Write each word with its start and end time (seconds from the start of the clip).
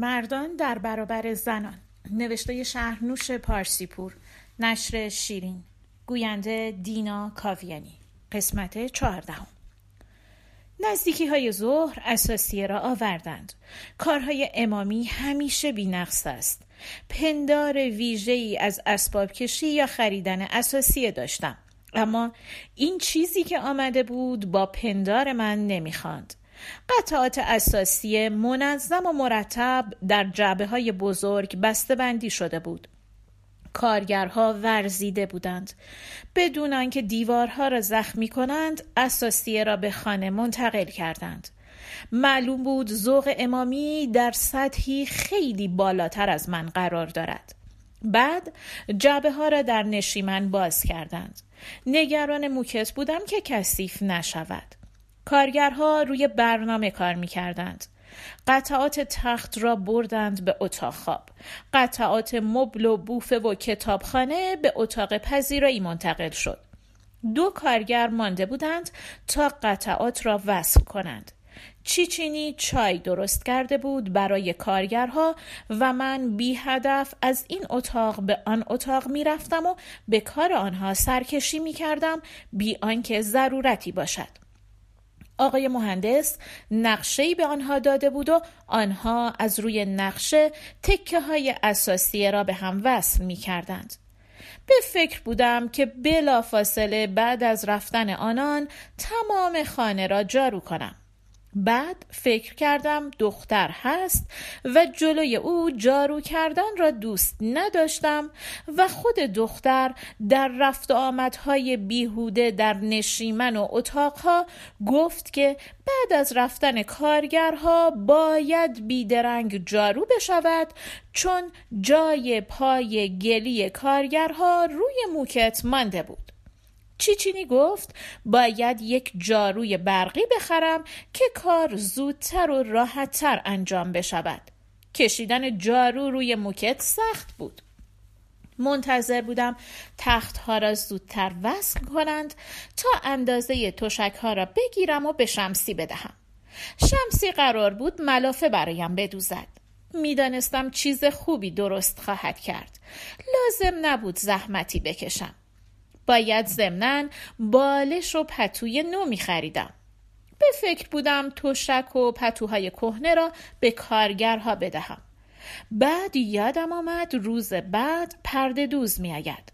مردان 0.00 0.56
در 0.56 0.78
برابر 0.78 1.34
زنان. 1.34 1.78
نوشته 2.10 2.62
شهرنوش 2.62 3.30
پارسیپور 3.30 4.16
نشر 4.58 5.08
شیرین. 5.08 5.62
گوینده 6.06 6.78
دینا 6.82 7.32
کاویانی. 7.36 7.98
قسمت 8.32 8.86
چهاردهم. 8.86 9.46
نزدیکی 10.80 11.26
های 11.26 11.52
ظهر 11.52 12.02
اساسیه 12.04 12.66
را 12.66 12.78
آوردند. 12.78 13.52
کارهای 13.98 14.50
امامی 14.54 15.04
همیشه 15.04 15.72
بینقص 15.72 16.26
است. 16.26 16.62
پندار 17.08 17.74
ویژه 17.74 18.32
ای 18.32 18.58
از 18.58 18.80
اسباب 18.86 19.32
کشی 19.32 19.68
یا 19.68 19.86
خریدن 19.86 20.42
اساسیه 20.42 21.10
داشتم. 21.10 21.56
اما 21.94 22.32
این 22.74 22.98
چیزی 22.98 23.44
که 23.44 23.60
آمده 23.60 24.02
بود 24.02 24.50
با 24.50 24.66
پندار 24.66 25.32
من 25.32 25.66
نمی‌خواند. 25.66 26.34
قطعات 26.88 27.38
اساسی 27.38 28.28
منظم 28.28 29.06
و 29.06 29.12
مرتب 29.12 29.84
در 30.08 30.24
جعبه 30.24 30.66
های 30.66 30.92
بزرگ 30.92 31.56
بسته 31.56 31.94
بندی 31.94 32.30
شده 32.30 32.58
بود. 32.58 32.88
کارگرها 33.72 34.52
ورزیده 34.62 35.26
بودند. 35.26 35.72
بدون 36.36 36.72
آنکه 36.72 37.02
دیوارها 37.02 37.68
را 37.68 37.80
زخمی 37.80 38.28
کنند 38.28 38.82
اساسیه 38.96 39.64
را 39.64 39.76
به 39.76 39.90
خانه 39.90 40.30
منتقل 40.30 40.84
کردند. 40.84 41.48
معلوم 42.12 42.62
بود 42.62 42.92
ذوق 42.92 43.34
امامی 43.38 44.06
در 44.06 44.32
سطحی 44.32 45.06
خیلی 45.06 45.68
بالاتر 45.68 46.30
از 46.30 46.48
من 46.48 46.66
قرار 46.66 47.06
دارد. 47.06 47.54
بعد 48.02 48.52
جعبه 48.96 49.32
ها 49.32 49.48
را 49.48 49.62
در 49.62 49.82
نشیمن 49.82 50.50
باز 50.50 50.82
کردند. 50.82 51.40
نگران 51.86 52.48
موکت 52.48 52.92
بودم 52.92 53.20
که 53.28 53.40
کثیف 53.40 54.02
نشود. 54.02 54.79
کارگرها 55.30 56.02
روی 56.02 56.28
برنامه 56.28 56.90
کار 56.90 57.14
می 57.14 57.26
کردند. 57.26 57.86
قطعات 58.46 59.00
تخت 59.00 59.58
را 59.58 59.76
بردند 59.76 60.44
به 60.44 60.56
اتاق 60.60 60.94
خواب. 60.94 61.22
قطعات 61.72 62.34
مبل 62.34 62.84
و 62.84 62.96
بوفه 62.96 63.38
و 63.38 63.54
کتابخانه 63.54 64.56
به 64.56 64.72
اتاق 64.76 65.18
پذیرایی 65.18 65.80
منتقل 65.80 66.30
شد. 66.30 66.58
دو 67.34 67.50
کارگر 67.50 68.08
مانده 68.08 68.46
بودند 68.46 68.90
تا 69.28 69.52
قطعات 69.62 70.26
را 70.26 70.40
وصل 70.46 70.80
کنند. 70.80 71.32
چیچینی 71.84 72.54
چای 72.58 72.98
درست 72.98 73.44
کرده 73.44 73.78
بود 73.78 74.12
برای 74.12 74.52
کارگرها 74.52 75.36
و 75.70 75.92
من 75.92 76.36
بی 76.36 76.54
هدف 76.54 77.14
از 77.22 77.44
این 77.48 77.66
اتاق 77.70 78.22
به 78.22 78.38
آن 78.46 78.64
اتاق 78.66 79.08
می 79.08 79.24
رفتم 79.24 79.66
و 79.66 79.74
به 80.08 80.20
کار 80.20 80.52
آنها 80.52 80.94
سرکشی 80.94 81.58
می 81.58 81.72
کردم 81.72 82.22
بی 82.52 82.78
آنکه 82.82 83.22
ضرورتی 83.22 83.92
باشد. 83.92 84.49
آقای 85.40 85.68
مهندس 85.68 86.38
نقشه 86.70 87.34
به 87.34 87.46
آنها 87.46 87.78
داده 87.78 88.10
بود 88.10 88.28
و 88.28 88.40
آنها 88.66 89.32
از 89.38 89.60
روی 89.60 89.84
نقشه 89.84 90.52
تکه 90.82 91.20
های 91.20 91.54
اساسی 91.62 92.30
را 92.30 92.44
به 92.44 92.52
هم 92.52 92.80
وصل 92.84 93.24
می 93.24 93.36
کردند. 93.36 93.94
به 94.66 94.74
فکر 94.92 95.20
بودم 95.20 95.68
که 95.68 95.86
بلا 95.86 96.42
فاصله 96.42 97.06
بعد 97.06 97.44
از 97.44 97.64
رفتن 97.68 98.10
آنان 98.10 98.68
تمام 98.98 99.64
خانه 99.64 100.06
را 100.06 100.22
جارو 100.22 100.60
کنم. 100.60 100.99
بعد 101.54 101.96
فکر 102.10 102.54
کردم 102.54 103.10
دختر 103.18 103.70
هست 103.72 104.30
و 104.64 104.86
جلوی 104.86 105.36
او 105.36 105.70
جارو 105.70 106.20
کردن 106.20 106.76
را 106.78 106.90
دوست 106.90 107.36
نداشتم 107.40 108.30
و 108.76 108.88
خود 108.88 109.14
دختر 109.14 109.94
در 110.28 110.48
رفت 110.48 110.90
آمدهای 110.90 111.76
بیهوده 111.76 112.50
در 112.50 112.74
نشیمن 112.74 113.56
و 113.56 113.68
اتاقها 113.70 114.46
گفت 114.86 115.32
که 115.32 115.56
بعد 115.86 116.20
از 116.20 116.32
رفتن 116.36 116.82
کارگرها 116.82 117.90
باید 117.90 118.86
بیدرنگ 118.86 119.62
جارو 119.66 120.06
بشود 120.16 120.68
چون 121.12 121.52
جای 121.80 122.40
پای 122.40 123.18
گلی 123.18 123.70
کارگرها 123.70 124.64
روی 124.64 125.14
موکت 125.14 125.60
مانده 125.64 126.02
بود. 126.02 126.39
چیچینی 127.00 127.44
گفت 127.44 127.94
باید 128.24 128.80
یک 128.80 129.12
جاروی 129.18 129.76
برقی 129.76 130.22
بخرم 130.36 130.84
که 131.12 131.24
کار 131.34 131.76
زودتر 131.76 132.50
و 132.50 132.62
راحتتر 132.62 133.42
انجام 133.44 133.92
بشود. 133.92 134.40
کشیدن 134.94 135.58
جارو 135.58 136.10
روی 136.10 136.34
موکت 136.34 136.82
سخت 136.82 137.32
بود. 137.38 137.62
منتظر 138.58 139.22
بودم 139.22 139.56
تختها 139.98 140.58
را 140.58 140.74
زودتر 140.74 141.32
وصل 141.42 141.80
کنند 141.80 142.34
تا 142.76 142.88
اندازه 143.04 143.70
تشک 143.70 144.14
ها 144.22 144.32
را 144.32 144.44
بگیرم 144.44 145.06
و 145.06 145.12
به 145.12 145.26
شمسی 145.26 145.74
بدهم. 145.74 146.12
شمسی 146.76 147.32
قرار 147.32 147.74
بود 147.74 148.02
ملافه 148.02 148.48
برایم 148.48 148.94
بدوزد. 148.94 149.46
می‌دانستم 149.94 150.70
چیز 150.70 151.04
خوبی 151.04 151.50
درست 151.50 152.00
خواهد 152.00 152.40
کرد. 152.40 152.78
لازم 153.34 153.78
نبود 153.82 154.18
زحمتی 154.18 154.80
بکشم. 154.80 155.34
باید 156.10 156.46
ضمنا 156.46 157.08
بالش 157.38 158.14
و 158.14 158.24
پتوی 158.24 158.82
نو 158.82 159.04
می 159.04 159.16
خریدم. 159.16 159.72
به 160.38 160.46
فکر 160.60 160.88
بودم 160.88 161.30
تشک 161.30 161.96
و 161.96 162.12
پتوهای 162.12 162.70
کهنه 162.70 163.14
را 163.14 163.32
به 163.60 163.70
کارگرها 163.70 164.54
بدهم. 164.54 165.00
بعد 165.70 166.16
یادم 166.16 166.72
آمد 166.72 167.14
روز 167.14 167.52
بعد 167.52 168.14
پرده 168.24 168.66
دوز 168.66 169.00
می 169.00 169.12
آید. 169.12 169.52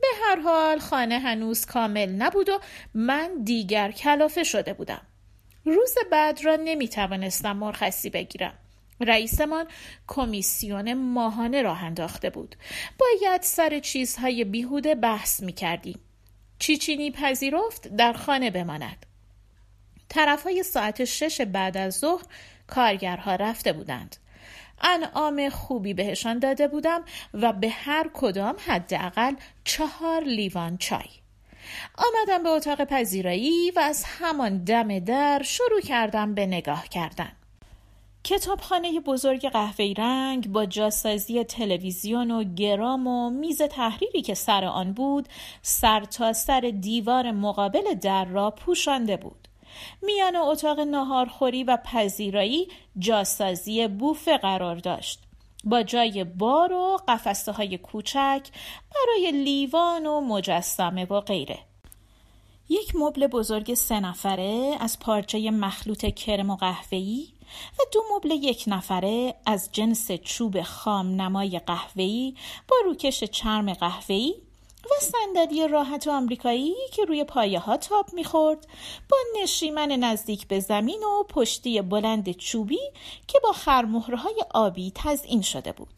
به 0.00 0.08
هر 0.24 0.40
حال 0.40 0.78
خانه 0.78 1.18
هنوز 1.18 1.66
کامل 1.66 2.10
نبود 2.10 2.48
و 2.48 2.60
من 2.94 3.30
دیگر 3.44 3.90
کلافه 3.90 4.44
شده 4.44 4.72
بودم. 4.72 5.02
روز 5.64 5.94
بعد 6.10 6.44
را 6.44 6.56
نمی 6.56 6.88
توانستم 6.88 7.56
مرخصی 7.56 8.10
بگیرم. 8.10 8.58
رئیسمان 9.00 9.66
کمیسیون 10.06 10.94
ماهانه 10.94 11.62
راه 11.62 11.84
انداخته 11.84 12.30
بود. 12.30 12.56
باید 12.98 13.42
سر 13.42 13.78
چیزهای 13.78 14.44
بیهوده 14.44 14.94
بحث 14.94 15.42
می 15.42 15.52
کردیم 15.52 16.00
چیچینی 16.58 17.10
پذیرفت 17.10 17.88
در 17.88 18.12
خانه 18.12 18.50
بماند. 18.50 19.06
طرفهای 20.08 20.62
ساعت 20.62 21.04
شش 21.04 21.40
بعد 21.40 21.76
از 21.76 21.94
ظهر 21.94 22.24
کارگرها 22.66 23.34
رفته 23.34 23.72
بودند. 23.72 24.16
انعام 24.80 25.48
خوبی 25.48 25.94
بهشان 25.94 26.38
داده 26.38 26.68
بودم 26.68 27.04
و 27.34 27.52
به 27.52 27.68
هر 27.68 28.10
کدام 28.14 28.56
حداقل 28.66 29.34
چهار 29.64 30.24
لیوان 30.24 30.78
چای. 30.78 31.08
آمدم 31.98 32.42
به 32.42 32.48
اتاق 32.48 32.84
پذیرایی 32.84 33.70
و 33.70 33.78
از 33.78 34.04
همان 34.04 34.64
دم 34.64 34.98
در 34.98 35.42
شروع 35.44 35.80
کردم 35.80 36.34
به 36.34 36.46
نگاه 36.46 36.88
کردن. 36.88 37.32
کتابخانه 38.24 39.00
بزرگ 39.00 39.48
قهوه‌ای 39.48 39.94
رنگ 39.94 40.52
با 40.52 40.66
جاسازی 40.66 41.44
تلویزیون 41.44 42.30
و 42.30 42.44
گرام 42.54 43.06
و 43.06 43.30
میز 43.30 43.62
تحریری 43.62 44.22
که 44.22 44.34
سر 44.34 44.64
آن 44.64 44.92
بود 44.92 45.28
سر 45.62 46.04
تا 46.04 46.32
سر 46.32 46.60
دیوار 46.80 47.30
مقابل 47.30 47.94
در 47.94 48.24
را 48.24 48.50
پوشانده 48.50 49.16
بود. 49.16 49.48
میان 50.02 50.36
اتاق 50.36 50.80
ناهارخوری 50.80 51.64
و 51.64 51.78
پذیرایی 51.84 52.68
جاسازی 52.98 53.88
بوفه 53.88 54.38
قرار 54.38 54.76
داشت. 54.76 55.20
با 55.64 55.82
جای 55.82 56.24
بار 56.24 56.72
و 56.72 56.98
قفسه 57.08 57.52
های 57.52 57.78
کوچک 57.78 58.42
برای 58.94 59.30
لیوان 59.32 60.06
و 60.06 60.20
مجسمه 60.20 61.04
و 61.04 61.20
غیره. 61.20 61.58
یک 62.72 62.96
مبل 62.96 63.26
بزرگ 63.26 63.74
سه 63.74 64.00
نفره 64.00 64.76
از 64.80 64.98
پارچه 64.98 65.50
مخلوط 65.50 66.06
کرم 66.06 66.50
و 66.50 66.56
قهوه‌ای 66.56 67.28
و 67.78 67.82
دو 67.92 68.02
مبل 68.16 68.30
یک 68.30 68.64
نفره 68.66 69.34
از 69.46 69.68
جنس 69.72 70.12
چوب 70.12 70.62
خام 70.62 71.20
نمای 71.20 71.58
قهوه‌ای 71.58 72.34
با 72.68 72.76
روکش 72.84 73.24
چرم 73.24 73.72
قهوه‌ای 73.72 74.34
و 74.84 75.04
صندلی 75.04 75.68
راحت 75.68 76.06
و 76.06 76.10
آمریکایی 76.10 76.74
که 76.92 77.04
روی 77.04 77.24
پایه 77.24 77.58
ها 77.58 77.76
تاب 77.76 78.06
می‌خورد 78.12 78.66
با 79.10 79.16
نشیمن 79.42 79.92
نزدیک 79.92 80.48
به 80.48 80.60
زمین 80.60 81.02
و 81.02 81.24
پشتی 81.28 81.82
بلند 81.82 82.30
چوبی 82.32 82.80
که 83.28 83.40
با 83.42 83.52
خرمهرهای 83.52 84.44
آبی 84.54 84.92
تزئین 84.94 85.42
شده 85.42 85.72
بود. 85.72 85.94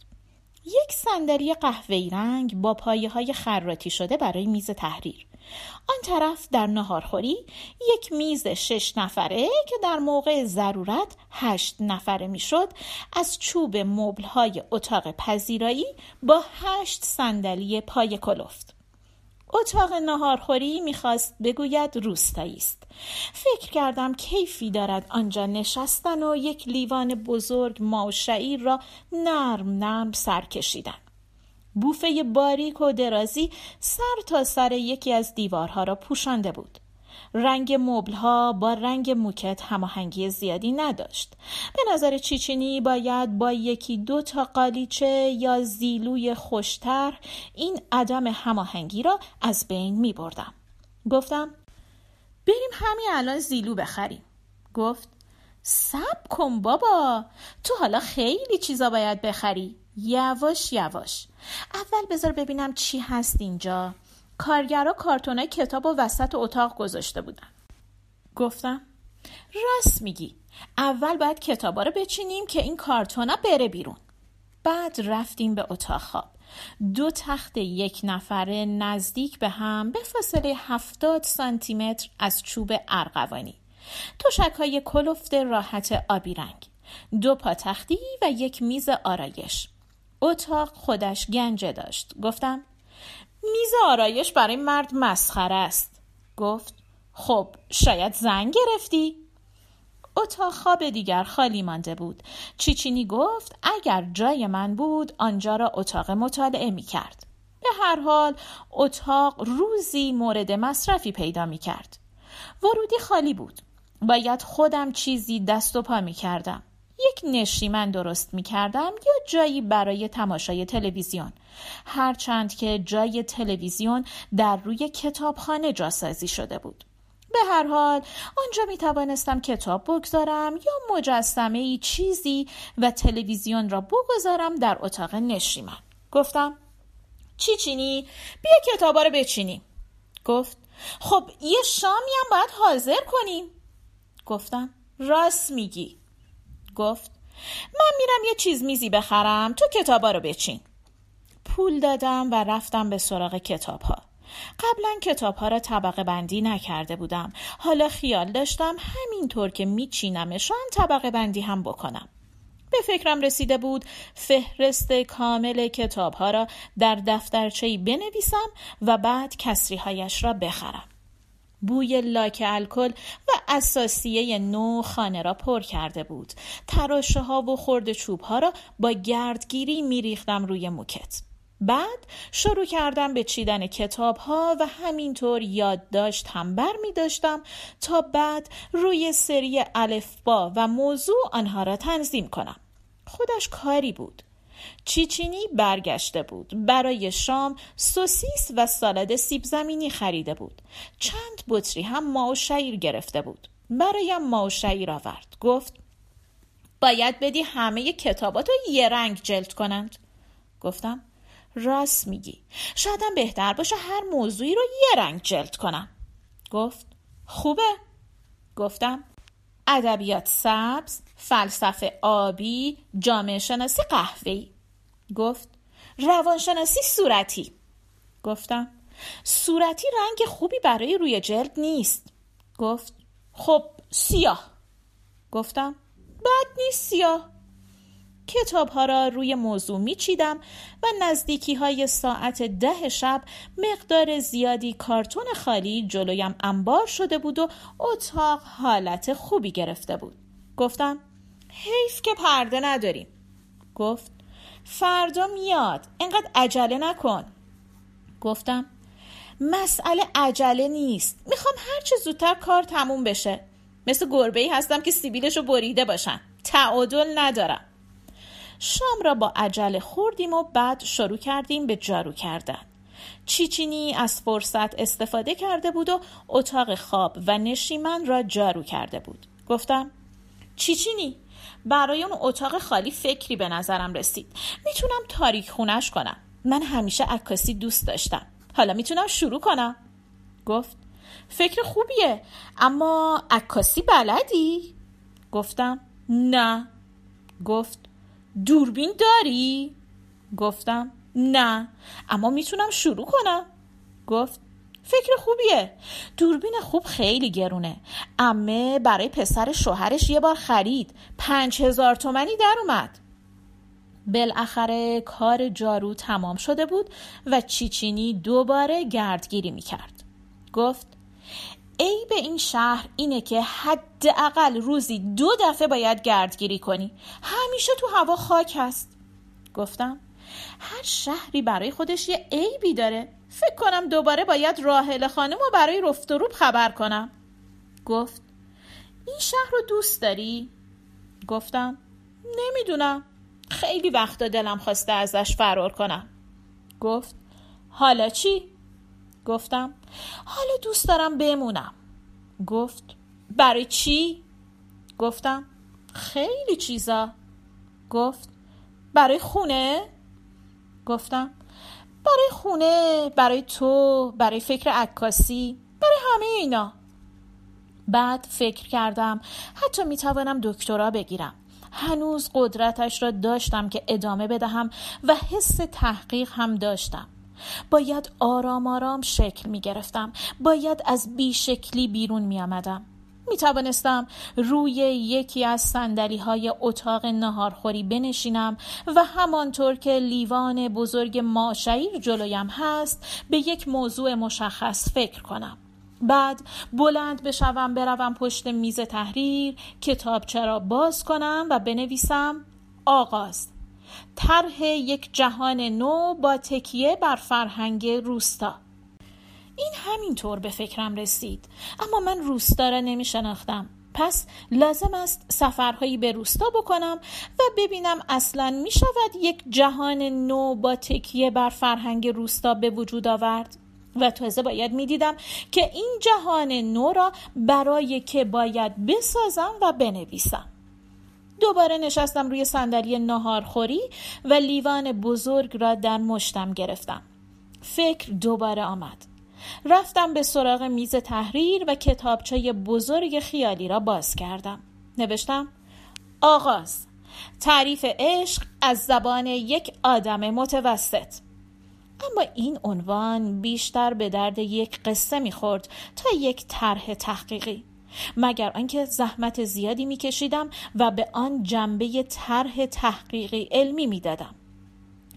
یک 0.65 0.93
صندلی 0.93 1.55
قهوه‌ای 1.55 2.11
رنگ 2.11 2.55
با 2.55 2.75
پایه 2.75 3.09
های 3.09 3.33
خراتی 3.33 3.91
شده 3.91 4.17
برای 4.17 4.47
میز 4.47 4.71
تحریر 4.71 5.27
آن 5.89 5.97
طرف 6.05 6.49
در 6.53 6.67
نهارخوری 6.67 7.37
یک 7.95 8.13
میز 8.13 8.47
شش 8.47 8.97
نفره 8.97 9.49
که 9.69 9.77
در 9.83 9.99
موقع 9.99 10.45
ضرورت 10.45 11.17
هشت 11.31 11.77
نفره 11.81 12.27
می‌شد 12.27 12.69
از 13.13 13.39
چوب 13.39 13.77
مبلهای 13.77 14.63
اتاق 14.71 15.11
پذیرایی 15.11 15.87
با 16.23 16.45
هشت 16.63 17.05
صندلی 17.05 17.81
پای 17.81 18.19
کلفت. 18.19 18.75
اتاق 19.55 19.93
نهارخوری 19.93 20.81
می‌خواست 20.81 21.35
بگوید 21.45 21.97
روستایی 21.97 22.57
است. 22.57 22.83
فکر 23.33 23.71
کردم 23.71 24.15
کیفی 24.15 24.71
دارد 24.71 25.07
آنجا 25.11 25.47
نشستن 25.47 26.23
و 26.23 26.37
یک 26.37 26.69
لیوان 26.69 27.15
بزرگ 27.15 27.77
ما 27.81 28.07
و 28.07 28.11
شعیر 28.11 28.61
را 28.61 28.81
نرم 29.13 29.69
نرم 29.79 30.13
سر 30.13 30.41
کشیدن. 30.41 30.95
بوفه 31.75 32.23
باریک 32.23 32.81
و 32.81 32.93
درازی 32.93 33.51
سر 33.81 34.23
تا 34.27 34.45
سر 34.45 34.73
یکی 34.73 35.13
از 35.13 35.35
دیوارها 35.35 35.85
را 35.85 35.95
پوشانده 35.95 36.53
بود 36.53 36.79
رنگ 37.35 37.77
مبلها 37.81 38.53
با 38.53 38.75
رنگ 38.75 39.11
موکت 39.11 39.63
هماهنگی 39.63 40.31
زیادی 40.31 40.73
نداشت. 40.73 41.33
به 41.75 41.93
نظر 41.93 42.19
چیچینی 42.19 42.81
باید 42.81 43.39
با 43.39 43.53
یکی 43.53 43.97
دو 43.97 44.23
تا 44.23 44.45
قالیچه 44.45 45.37
یا 45.39 45.63
زیلوی 45.63 46.35
خوشتر 46.35 47.19
این 47.55 47.81
عدم 47.93 48.27
هماهنگی 48.27 49.03
را 49.03 49.19
از 49.41 49.69
بین 49.69 50.01
می 50.01 50.13
بردم. 50.13 50.55
گفتم 51.11 51.51
بریم 52.47 52.71
همین 52.73 53.09
الان 53.13 53.39
زیلو 53.39 53.75
بخریم. 53.75 54.23
گفت 54.75 55.09
سب 55.63 56.29
کن 56.29 56.63
بابا 56.63 57.25
تو 57.65 57.75
حالا 57.81 58.01
خیلی 58.01 58.59
چیزا 58.59 58.91
باید 58.91 59.23
بخری 59.23 59.77
یواش 59.97 60.73
یواش. 60.73 61.27
اول 61.75 62.07
بذار 62.11 62.33
ببینم 62.33 62.75
چی 62.75 62.99
هست 62.99 63.37
اینجا. 63.41 63.95
کارگرا 64.39 64.93
کارتونای 64.93 65.47
کتاب 65.47 65.87
و 65.87 65.95
وسط 65.99 66.35
اتاق 66.35 66.77
گذاشته 66.77 67.21
بودن. 67.21 67.49
گفتم 68.35 68.81
راست 69.55 70.03
میگی. 70.03 70.35
اول 70.79 71.17
باید 71.17 71.39
کتابا 71.39 71.83
رو 71.83 71.93
بچینیم 71.97 72.47
که 72.47 72.63
این 72.63 72.77
کارتونا 72.77 73.37
بره 73.45 73.69
بیرون. 73.69 73.97
بعد 74.65 75.01
رفتیم 75.05 75.55
به 75.55 75.67
اتاق 75.71 76.01
خواب. 76.01 76.31
دو 76.95 77.11
تخت 77.11 77.57
یک 77.57 78.01
نفره 78.05 78.65
نزدیک 78.65 79.39
به 79.39 79.49
هم 79.49 79.93
به 79.93 79.99
فاصله 79.99 80.55
هفتاد 80.57 81.23
سانتی 81.23 81.75
متر 81.75 82.11
از 82.19 82.43
چوب 82.43 82.73
ارغوانی. 82.89 83.55
تشک 84.19 84.53
های 84.53 84.83
کلفت 84.85 85.35
راحت 85.35 86.05
آبی 86.09 86.35
رنگ. 86.35 86.67
دو 87.21 87.35
پاتختی 87.35 87.99
و 88.23 88.31
یک 88.31 88.63
میز 88.63 88.89
آرایش. 89.05 89.69
اتاق 90.23 90.73
خودش 90.75 91.27
گنجه 91.27 91.73
داشت. 91.73 92.15
گفتم 92.23 92.63
میز 93.43 93.73
آرایش 93.85 94.33
برای 94.33 94.57
مرد 94.57 94.95
مسخره 94.95 95.55
است. 95.55 96.01
گفت 96.37 96.75
خب 97.13 97.57
شاید 97.71 98.15
زنگ 98.15 98.55
گرفتی؟ 98.55 99.17
اتاق 100.17 100.53
خواب 100.53 100.91
دیگر 100.91 101.25
خالی 101.25 101.63
مانده 101.63 101.95
بود. 101.95 102.23
چیچینی 102.59 103.07
گفت 103.07 103.57
اگر 103.63 104.09
جای 104.13 104.47
من 104.47 104.75
بود 104.75 105.13
آنجا 105.19 105.57
را 105.57 105.71
اتاق 105.75 106.11
مطالعه 106.11 106.71
می 106.71 106.83
کرد 106.83 107.27
به 107.61 107.69
هر 107.83 108.01
حال 108.01 108.35
اتاق 108.71 109.49
روزی 109.49 110.13
مورد 110.13 110.53
مصرفی 110.53 111.13
پیدا 111.13 111.47
می 111.47 111.59
کرد 111.59 111.99
ورودی 112.63 112.99
خالی 113.01 113.35
بود. 113.35 113.61
باید 114.03 114.43
خودم 114.43 114.93
چیزی 114.93 115.41
دست 115.41 115.77
و 115.77 115.83
پا 115.83 116.01
می 116.01 116.13
کردم 116.13 116.63
یک 116.99 117.21
نشیمن 117.25 117.91
درست 117.91 118.35
می 118.35 118.43
کردم 118.43 118.91
یا 119.07 119.13
جایی 119.29 119.61
برای 119.61 120.09
تماشای 120.09 120.65
تلویزیون؟ 120.65 121.33
هرچند 121.87 122.55
که 122.55 122.79
جای 122.79 123.23
تلویزیون 123.23 124.05
در 124.37 124.57
روی 124.57 124.89
کتابخانه 124.89 125.73
جاسازی 125.73 126.29
شده 126.29 126.59
بود. 126.59 126.85
به 127.33 127.39
هر 127.49 127.67
حال 127.67 128.01
آنجا 128.47 128.65
می 128.69 128.79
توانستم 128.79 129.41
کتاب 129.41 129.85
بگذارم 129.85 130.57
یا 130.57 130.97
مجسمه 130.97 131.59
ای 131.59 131.79
چیزی 131.79 132.49
و 132.79 132.91
تلویزیون 132.91 133.69
را 133.69 133.81
بگذارم 133.81 134.55
در 134.55 134.79
اتاق 134.81 135.15
نشیمن 135.15 135.79
گفتم 136.11 136.59
چی 137.37 137.57
چینی؟ 137.57 138.07
بیا 138.43 138.75
کتابا 138.75 139.03
رو 139.03 139.11
بچینیم. 139.11 139.63
گفت 140.25 140.57
خب 141.01 141.31
یه 141.41 141.63
شامی 141.67 142.11
هم 142.21 142.31
باید 142.31 142.51
حاضر 142.51 143.05
کنیم. 143.07 143.45
گفتم 144.27 144.75
راست 144.99 145.51
میگی. 145.51 146.02
گفت 146.75 147.11
من 147.75 147.91
میرم 147.99 148.29
یه 148.29 148.35
چیز 148.35 148.63
میزی 148.63 148.91
بخرم 148.91 149.53
تو 149.53 149.65
کتابا 149.75 150.11
رو 150.11 150.21
بچین. 150.21 150.61
پول 151.45 151.81
دادم 151.81 152.31
و 152.33 152.45
رفتم 152.45 152.91
به 152.91 152.99
سراغ 152.99 153.37
کتاب 153.37 153.83
ها 153.83 153.97
قبلا 154.59 154.99
کتاب 155.03 155.37
ها 155.37 155.49
را 155.49 155.59
طبقه 155.59 156.05
بندی 156.05 156.43
نکرده 156.43 156.97
بودم. 156.97 157.33
حالا 157.59 157.89
خیال 157.89 158.33
داشتم 158.33 158.77
همینطور 158.79 159.51
که 159.51 159.65
میچینمشان 159.65 160.57
طبقه 160.73 161.11
بندی 161.11 161.41
هم 161.41 161.63
بکنم. 161.63 162.09
به 162.71 162.79
فکرم 162.87 163.21
رسیده 163.21 163.59
بود 163.59 163.85
فهرست 164.15 164.93
کامل 164.93 165.69
کتاب 165.69 166.15
ها 166.15 166.31
را 166.31 166.47
در 166.79 166.95
دفترچهی 167.07 167.79
بنویسم 167.79 168.49
و 168.83 168.99
بعد 168.99 169.37
کسری 169.37 169.77
هایش 169.77 170.25
را 170.25 170.33
بخرم. 170.33 170.89
بوی 171.63 172.01
لاک 172.01 172.43
الکل 172.47 172.89
و 173.29 173.33
اساسیه 173.49 174.39
نو 174.39 174.83
خانه 174.83 175.23
را 175.23 175.35
پر 175.35 175.61
کرده 175.61 176.05
بود. 176.05 176.33
تراشه 176.67 177.21
ها 177.21 177.43
و 177.43 177.57
خورد 177.57 177.93
چوب 177.93 178.21
ها 178.21 178.39
را 178.39 178.53
با 178.79 178.91
گردگیری 178.93 179.83
میریختم 179.83 180.47
روی 180.47 180.69
موکت. 180.69 181.23
بعد 181.61 182.07
شروع 182.33 182.65
کردم 182.65 183.15
به 183.15 183.25
چیدن 183.25 183.67
کتاب 183.67 184.17
ها 184.17 184.57
و 184.61 184.67
همینطور 184.67 185.43
یادداشت 185.43 186.29
هم 186.29 186.55
بر 186.55 186.73
می 186.83 186.93
داشتم 186.93 187.43
تا 187.81 188.01
بعد 188.01 188.49
روی 188.73 189.13
سری 189.13 189.65
الفبا 189.75 190.53
و 190.57 190.69
موضوع 190.69 191.29
آنها 191.33 191.63
را 191.63 191.77
تنظیم 191.77 192.29
کنم. 192.29 192.57
خودش 193.07 193.49
کاری 193.49 193.93
بود. 193.93 194.23
چیچینی 194.85 195.47
برگشته 195.53 196.23
بود. 196.23 196.67
برای 196.67 197.13
شام 197.13 197.57
سوسیس 197.77 198.51
و 198.57 198.67
سالاد 198.67 199.17
سیب 199.17 199.45
زمینی 199.45 199.91
خریده 199.91 200.35
بود. 200.35 200.63
چند 200.99 201.43
بطری 201.49 201.83
هم 201.83 202.13
ما 202.13 202.29
و 202.29 202.35
شعیر 202.35 202.77
گرفته 202.77 203.23
بود. 203.23 203.49
برایم 203.71 204.29
ما 204.29 204.45
و 204.45 204.51
شعیر 204.51 204.91
آورد. 204.91 205.37
گفت 205.41 205.75
باید 206.81 207.21
بدی 207.21 207.43
همه 207.43 207.93
کتابات 207.93 208.49
رو 208.49 208.55
یه 208.73 208.89
رنگ 208.89 209.21
جلد 209.23 209.53
کنند. 209.53 209.97
گفتم 210.61 211.03
راست 211.55 212.09
میگی. 212.09 212.43
شایدم 212.75 213.15
بهتر 213.15 213.53
باشه 213.53 213.77
هر 213.77 214.01
موضوعی 214.11 214.55
رو 214.55 214.63
یه 214.83 215.03
رنگ 215.03 215.23
جلد 215.23 215.57
کنم. 215.57 215.89
گفت 216.51 216.87
خوبه. 217.27 217.77
گفتم 218.57 219.05
ادبیات 219.67 220.29
سبز 220.29 221.01
فلسفه 221.17 221.99
آبی 222.03 222.79
جامعه 222.99 223.39
شناسی 223.39 223.83
قهوه‌ای. 223.83 224.52
گفت 225.15 225.49
روانشناسی 225.99 226.81
صورتی. 226.83 227.53
گفتم 228.23 228.69
صورتی 229.25 229.87
رنگ 229.99 230.29
خوبی 230.29 230.57
برای 230.65 230.99
روی 230.99 231.21
جلد 231.21 231.61
نیست. 231.61 232.13
گفت 232.59 232.95
خب 233.33 233.65
سیاه. 233.91 234.51
گفتم 235.31 235.75
بد 236.25 236.61
نیست 236.65 236.89
سیاه. 236.89 237.33
کتاب 238.27 238.69
ها 238.69 238.85
را 238.85 239.09
روی 239.09 239.35
موضوع 239.35 239.79
می 239.79 239.95
چیدم 239.95 240.41
و 240.83 240.87
نزدیکی 241.01 241.55
های 241.55 241.87
ساعت 241.87 242.43
ده 242.43 242.89
شب 242.89 243.23
مقدار 243.59 244.19
زیادی 244.19 244.73
کارتون 244.73 245.25
خالی 245.35 245.87
جلویم 245.87 246.35
انبار 246.41 246.87
شده 246.87 247.19
بود 247.19 247.39
و 247.39 247.49
اتاق 247.81 248.43
حالت 248.43 249.13
خوبی 249.13 249.53
گرفته 249.53 249.97
بود. 249.97 250.17
گفتم 250.57 250.99
حیف 251.49 252.03
که 252.03 252.11
پرده 252.15 252.61
نداریم. 252.61 253.07
گفت 253.75 254.13
فردا 254.65 255.27
میاد. 255.27 255.87
انقدر 256.01 256.31
عجله 256.35 256.79
نکن. 256.79 257.25
گفتم 258.21 258.67
مسئله 259.41 260.03
عجله 260.15 260.69
نیست. 260.69 261.19
می‌خوام 261.27 261.55
هرچه 261.59 261.97
زودتر 262.05 262.35
کار 262.35 262.63
تموم 262.63 263.05
بشه. 263.05 263.41
مثل 263.87 264.09
گربه 264.11 264.41
ای 264.41 264.49
هستم 264.49 264.81
که 264.81 264.91
سیبیلشو 264.91 265.43
بریده 265.43 265.85
باشن. 265.85 266.21
تعادل 266.45 267.19
ندارم. 267.19 267.65
شام 268.59 269.03
را 269.05 269.15
با 269.15 269.33
عجله 269.37 269.81
خوردیم 269.81 270.33
و 270.33 270.43
بعد 270.43 270.85
شروع 270.85 271.17
کردیم 271.17 271.67
به 271.67 271.77
جارو 271.77 272.13
کردن. 272.13 272.59
چیچینی 273.27 273.95
از 273.95 274.21
فرصت 274.21 274.81
استفاده 274.81 275.35
کرده 275.35 275.71
بود 275.71 275.89
و 275.89 276.01
اتاق 276.29 276.75
خواب 276.75 277.19
و 277.27 277.39
نشیمن 277.39 278.07
را 278.07 278.23
جارو 278.23 278.63
کرده 278.63 278.99
بود. 278.99 279.27
گفتم 279.49 279.91
چیچینی 280.57 281.17
برای 281.67 282.03
اون 282.03 282.19
اتاق 282.21 282.59
خالی 282.59 282.91
فکری 282.91 283.37
به 283.37 283.49
نظرم 283.49 283.93
رسید. 283.93 284.33
می‌تونم 284.67 285.01
تاریک 285.09 285.51
خونش 285.51 285.91
کنم. 285.91 286.17
من 286.45 286.63
همیشه 286.63 287.05
عکاسی 287.05 287.55
دوست 287.55 287.87
داشتم. 287.87 288.27
حالا 288.55 288.73
می‌تونم 288.73 289.07
شروع 289.07 289.41
کنم. 289.41 289.77
گفت 290.47 290.77
فکر 291.29 291.63
خوبیه 291.63 292.23
اما 292.59 293.23
عکاسی 293.31 293.83
بلدی؟ 293.83 294.75
گفتم 295.33 295.81
نه. 296.09 296.69
گفت 297.45 297.79
دوربین 298.47 298.93
داری؟ 298.99 299.77
گفتم 300.37 300.91
نه. 301.17 301.69
اما 302.09 302.31
می‌تونم 302.31 302.71
شروع 302.71 303.07
کنم. 303.07 303.45
گفت 304.07 304.41
فکر 304.83 305.17
خوبیه. 305.19 305.73
دوربین 306.17 306.55
خوب 306.63 306.85
خیلی 306.85 307.31
گرونه. 307.31 307.77
امه 308.19 308.79
برای 308.79 309.09
پسر 309.09 309.53
شوهرش 309.53 310.11
یه 310.11 310.21
بار 310.21 310.35
خرید. 310.35 310.95
پنج 311.19 311.63
هزار 311.63 311.95
تومنی 311.95 312.37
در 312.37 312.55
اومد. 312.63 312.99
بالاخره 314.07 315.01
کار 315.01 315.49
جارو 315.49 315.95
تمام 315.95 316.37
شده 316.37 316.67
بود 316.67 316.91
و 317.27 317.41
چیچینی 317.41 318.15
دوباره 318.15 318.85
گردگیری 318.85 319.51
می‌کرد. 319.51 320.05
گفت 320.53 320.87
ای 321.79 322.07
به 322.09 322.15
این 322.15 322.37
شهر 322.37 322.89
اینه 322.97 323.21
که 323.21 323.43
حداقل 323.43 324.61
روزی 324.61 324.99
دو 324.99 325.29
دفعه 325.41 325.69
باید 325.69 326.03
گردگیری 326.03 326.59
کنی. 326.59 326.93
همیشه 327.23 327.73
تو 327.81 327.87
هوا 327.97 328.17
خاک 328.17 328.53
هست. 328.57 328.93
گفتم 329.55 330.01
هر 330.61 330.83
شهری 330.83 331.43
برای 331.43 331.71
خودش 331.71 332.09
یه 332.09 332.27
عیبی 332.33 332.75
داره 332.75 333.09
فکر 333.29 333.55
کنم 333.55 333.89
دوباره 333.89 334.25
باید 334.25 334.61
راهل 334.61 335.09
خانم 335.09 335.39
رو 335.39 335.51
برای 335.53 335.81
رفت 335.81 336.13
و 336.13 336.19
روب 336.19 336.33
خبر 336.33 336.71
کنم 336.71 337.11
گفت 337.85 338.23
این 339.07 339.19
شهر 339.19 339.51
رو 339.53 339.59
دوست 339.69 340.03
داری؟ 340.03 340.51
گفتم 341.29 341.79
نمی‌دونم 342.25 343.05
خیلی 343.51 343.91
وقتا 343.91 344.29
دلم 344.29 344.59
خواسته 344.59 344.93
ازش 344.93 345.37
فرار 345.37 345.73
کنم 345.73 346.09
گفت 346.81 347.15
حالا 347.69 348.09
چی؟ 348.09 348.43
گفتم 349.25 349.75
حالا 350.25 350.57
دوست 350.63 350.89
دارم 350.89 351.19
بمونم 351.19 351.75
گفت 352.47 352.85
برای 353.31 353.65
چی؟ 353.65 354.23
گفتم 354.99 355.45
خیلی 355.93 356.57
چیزا 356.57 357.13
گفت 357.91 358.29
برای 358.95 359.19
خونه؟ 359.19 359.89
گفتم 360.87 361.31
برای 362.05 362.29
خونه 362.31 363.11
برای 363.17 363.43
تو 363.43 364.13
برای 364.19 364.41
فکر 364.41 364.71
عکاسی 364.71 365.59
برای 365.81 365.97
همه 366.15 366.27
اینا. 366.27 366.73
بعد 367.89 368.27
فکر 368.31 368.69
کردم 368.69 369.21
حتی 369.55 369.85
می‌توانم 369.85 370.41
دکترا 370.43 370.91
بگیرم. 370.91 371.35
هنوز 371.73 372.31
قدرتش 372.35 373.03
را 373.03 373.11
داشتم 373.11 373.69
که 373.69 373.83
ادامه 373.89 374.27
بدهم 374.27 374.71
و 375.05 375.15
حس 375.15 375.57
تحقیق 375.73 376.31
هم 376.33 376.55
داشتم. 376.55 377.09
باید 377.71 378.11
آرام 378.19 378.67
آرام 378.67 379.01
شکل 379.01 379.49
می 379.49 379.61
گرفتم 379.61 380.13
باید 380.41 380.83
از 380.87 381.17
بیشکلی 381.17 381.89
بیرون 381.89 382.23
می 382.23 382.41
آمدم 382.41 382.85
می 383.33 383.39
توانستم 383.39 384.07
روی 384.37 384.73
یکی 384.73 385.45
از 385.45 385.61
سندلی 385.61 386.17
های 386.17 386.53
اتاق 386.61 387.07
نهارخوری 387.07 387.83
بنشینم 387.83 388.57
و 388.97 389.05
همانطور 389.05 389.75
که 389.75 389.99
لیوان 389.99 390.69
بزرگ 390.69 391.19
ماشعیر 391.19 391.99
جلویم 391.99 392.47
هست 392.51 393.25
به 393.31 393.39
یک 393.39 393.69
موضوع 393.69 394.15
مشخص 394.15 394.93
فکر 394.95 395.23
کنم. 395.23 395.59
بعد 396.03 396.41
بلند 396.73 397.23
بشوم 397.23 397.75
بروم 397.75 398.15
پشت 398.15 398.47
میز 398.47 398.81
تحریر 398.81 399.57
کتابچه 399.81 400.47
را 400.47 400.59
باز 400.59 401.05
کنم 401.05 401.47
و 401.51 401.59
بنویسم 401.59 402.45
آغاز. 402.85 403.49
طرح 404.17 404.63
یک 404.63 405.09
جهان 405.13 405.61
نو 405.61 406.15
با 406.15 406.37
تکیه 406.37 406.97
بر 406.97 407.17
فرهنگ 407.17 407.87
روستا. 407.87 408.55
این 409.63 409.73
همینطور 409.75 410.39
به 410.39 410.51
فکرم 410.51 410.95
رسید. 410.95 411.45
اما 411.81 412.01
من 412.01 412.19
روستا 412.19 412.69
را 412.69 412.81
نمی 412.81 413.05
شناختم 413.05 413.69
پس 413.95 414.27
لازم 414.51 414.95
است 414.95 415.27
سفرهایی 415.29 415.97
به 415.97 416.13
روستا 416.13 416.51
بکنم 416.51 416.99
و 417.39 417.43
ببینم 417.59 418.01
اصلا 418.09 418.51
می 418.63 418.71
شود 418.71 419.17
یک 419.21 419.43
جهان 419.49 420.03
نو 420.03 420.55
با 420.55 420.77
تکیه 420.77 421.31
بر 421.31 421.49
فرهنگ 421.49 422.09
روستا 422.09 422.55
به 422.55 422.71
وجود 422.71 423.09
آورد. 423.09 423.57
و 423.97 424.11
تازه 424.11 424.43
باید 424.43 424.73
می‌دیدم 424.73 425.15
که 425.51 425.71
این 425.75 425.99
جهان 426.01 426.53
نو 426.53 426.93
را 426.93 427.13
برای 427.37 428.01
که 428.01 428.25
باید 428.25 428.87
بسازم 428.87 429.53
و 429.63 429.73
بنویسم. 429.73 430.45
دوباره 431.41 431.79
نشستم 431.79 432.31
روی 432.31 432.45
صندلی 432.45 432.99
ناهارخوری 432.99 433.81
و 434.25 434.35
لیوان 434.35 434.93
بزرگ 434.93 435.57
را 435.61 435.75
در 435.75 435.99
مشتم 435.99 436.53
گرفتم. 436.53 437.03
فکر 437.63 438.13
دوباره 438.13 438.65
آمد. 438.65 439.12
رفتم 439.65 440.15
به 440.15 440.23
سراغ 440.23 440.63
میز 440.63 440.95
تحریر 440.95 441.65
و 441.69 441.75
کتابچه 441.75 442.53
بزرگ 442.53 443.21
خیالی 443.21 443.69
را 443.69 443.81
باز 443.81 444.15
کردم. 444.15 444.61
نوشتم 444.99 445.49
آغاز 446.21 446.87
تعریف 447.41 447.85
عشق 447.99 448.43
از 448.63 448.79
زبان 448.79 449.27
یک 449.27 449.73
آدم 449.83 450.31
متوسط. 450.31 451.15
اما 452.13 452.27
این 452.35 452.59
عنوان 452.65 453.41
بیشتر 453.41 453.95
به 453.95 454.09
درد 454.09 454.39
یک 454.39 454.81
قصه 454.85 455.19
می‌خورد 455.19 455.69
تا 455.97 456.09
یک 456.19 456.45
طرح 456.49 456.95
تحقیقی. 456.95 457.65
مگر 458.17 458.53
آنکه 458.55 458.85
زحمت 458.85 459.45
زیادی 459.45 459.85
میکشیدم 459.85 460.51
و 460.75 460.91
به 460.91 461.09
آن 461.13 461.43
جنبه 461.43 462.03
طرح 462.03 462.67
تحقیقی 462.67 463.49
علمی 463.51 463.87
می‌دادم. 463.87 464.35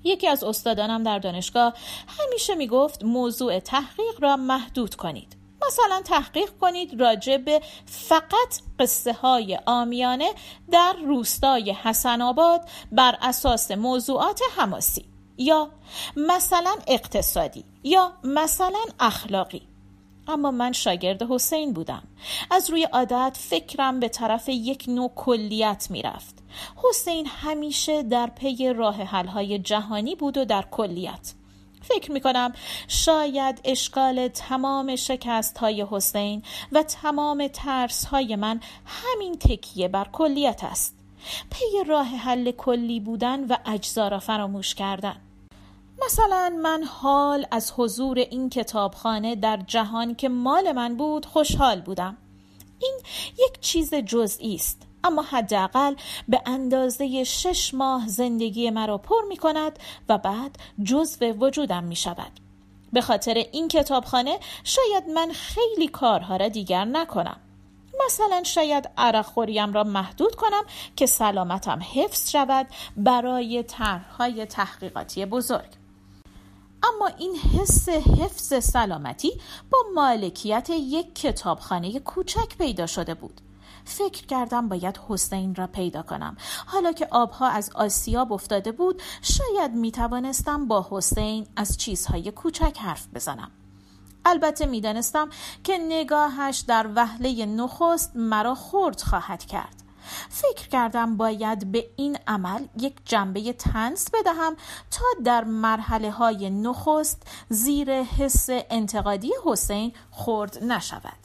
یکی 0.05 0.27
از 0.27 0.43
استادانم 0.43 1.03
در 1.03 1.19
دانشگاه 1.19 1.73
همیشه 2.19 2.55
می‌گفت 2.55 3.03
موضوع 3.03 3.59
تحقیق 3.59 4.21
را 4.21 4.37
محدود 4.37 4.95
کنید. 4.95 5.37
مثلا 5.67 6.01
تحقیق 6.05 6.49
کنید 6.61 7.01
راجع 7.01 7.37
به 7.37 7.61
فقط 7.85 8.59
قصه 8.79 9.13
های 9.13 9.59
آمیانه 9.65 10.33
در 10.71 10.93
روستای 11.05 11.71
حسن 11.71 12.21
آباد 12.21 12.61
بر 12.91 13.17
اساس 13.21 13.71
موضوعات 13.71 14.41
حماسی 14.57 15.05
یا 15.37 15.69
مثلا 16.17 16.75
اقتصادی 16.87 17.65
یا 17.83 18.11
مثلا 18.23 18.79
اخلاقی. 18.99 19.74
اما 20.27 20.51
من 20.51 20.71
شاگرد 20.71 21.23
حسین 21.23 21.73
بودم. 21.73 22.03
از 22.51 22.69
روی 22.69 22.83
عادت 22.83 23.37
فکرم 23.39 23.99
به 23.99 24.09
طرف 24.09 24.49
یک 24.49 24.85
نوع 24.87 25.11
کلیت 25.15 25.87
می‌رفت. 25.89 26.43
حسین 26.75 27.25
همیشه 27.25 28.03
در 28.03 28.27
پی 28.27 28.73
راه 28.73 28.95
حلهای 28.95 29.59
جهانی 29.59 30.15
بود 30.15 30.37
و 30.37 30.45
در 30.45 30.65
کلیت. 30.71 31.33
فکر 31.81 32.11
می 32.11 32.21
کنم 32.21 32.53
شاید 32.87 33.61
اشکال 33.63 34.27
تمام 34.27 34.95
شکست 34.95 35.57
های 35.57 35.85
حسین 35.89 36.43
و 36.71 36.83
تمام 36.83 37.47
ترس 37.47 38.05
های 38.05 38.35
من 38.35 38.59
همین 38.85 39.37
تکیه 39.37 39.87
بر 39.87 40.07
کلیت 40.11 40.63
است. 40.63 40.95
پی 41.51 41.83
راه 41.87 42.07
حل 42.07 42.51
کلی 42.51 42.99
بودن 42.99 43.43
و 43.43 43.57
اجزا 43.65 44.07
را 44.07 44.19
فراموش 44.19 44.75
کردن. 44.75 45.21
مثلا 46.05 46.59
من 46.63 46.83
حال 46.83 47.45
از 47.51 47.73
حضور 47.77 48.19
این 48.19 48.49
کتابخانه 48.49 49.35
در 49.35 49.57
جهان 49.67 50.15
که 50.15 50.29
مال 50.29 50.71
من 50.71 50.97
بود 50.97 51.25
خوشحال 51.25 51.81
بودم. 51.81 52.17
این 52.79 52.99
یک 53.31 53.59
چیز 53.59 53.93
جزئی 53.93 54.55
است 54.55 54.81
اما 55.03 55.21
حداقل 55.21 55.95
به 56.27 56.41
اندازه 56.45 57.23
شش 57.23 57.73
ماه 57.73 58.07
زندگی 58.07 58.69
مرا 58.69 58.97
پر 58.97 59.21
می 59.29 59.37
کند 59.37 59.79
و 60.09 60.17
بعد 60.17 60.57
جزو 60.83 61.25
وجودم 61.25 61.83
می 61.83 61.95
شود. 61.95 62.31
به 62.93 63.01
خاطر 63.01 63.33
این 63.33 63.67
کتابخانه 63.67 64.39
شاید 64.63 65.09
من 65.09 65.31
خیلی 65.31 65.87
کارها 65.87 66.37
را 66.37 66.47
دیگر 66.47 66.85
نکنم. 66.85 67.37
مثلا 68.05 68.43
شاید 68.43 68.89
عرق 68.97 69.25
خوریم 69.25 69.73
را 69.73 69.83
محدود 69.83 70.35
کنم 70.35 70.63
که 70.95 71.05
سلامتم 71.05 71.79
حفظ 71.93 72.31
شود 72.31 72.67
برای 72.97 73.63
طرحهای 73.63 74.45
تحقیقاتی 74.45 75.25
بزرگ. 75.25 75.84
اما 76.93 77.07
این 77.07 77.35
حس 77.35 77.89
حفظ 77.89 78.63
سلامتی 78.63 79.41
با 79.71 79.77
مالکیت 79.95 80.69
یک 80.69 81.15
کتابخانه 81.15 81.99
کوچک 81.99 82.57
پیدا 82.57 82.87
شده 82.87 83.13
بود. 83.13 83.41
فکر 83.85 84.25
کردم 84.25 84.69
باید 84.69 84.99
حسین 85.09 85.55
را 85.55 85.67
پیدا 85.67 86.01
کنم. 86.01 86.37
حالا 86.65 86.91
که 86.91 87.07
آبها 87.11 87.47
از 87.47 87.71
آسیاب 87.75 88.33
افتاده 88.33 88.71
بود 88.71 89.01
شاید 89.21 89.71
می 89.71 89.91
توانستم 89.91 90.67
با 90.67 90.87
حسین 90.89 91.47
از 91.55 91.77
چیزهای 91.77 92.31
کوچک 92.31 92.77
حرف 92.79 93.07
بزنم. 93.15 93.51
البته 94.25 94.65
می‌دانستم 94.65 95.29
که 95.63 95.77
نگاهش 95.77 96.59
در 96.67 96.89
وهله 96.95 97.45
نخست 97.45 98.15
مرا 98.15 98.55
خورد 98.55 99.01
خواهد 99.01 99.45
کرد. 99.45 99.84
فکر 100.29 100.67
کردم 100.67 101.17
باید 101.17 101.71
به 101.71 101.89
این 101.95 102.17
عمل 102.27 102.65
یک 102.79 102.93
جنبه 103.05 103.53
تنس 103.53 104.07
بدهم 104.13 104.55
تا 104.91 105.05
در 105.25 105.43
مرحله 105.43 106.11
های 106.11 106.49
نخست 106.49 107.27
زیر 107.49 107.91
حس 107.91 108.47
انتقادی 108.49 109.31
حسین 109.45 109.93
خورد 110.11 110.63
نشود. 110.63 111.17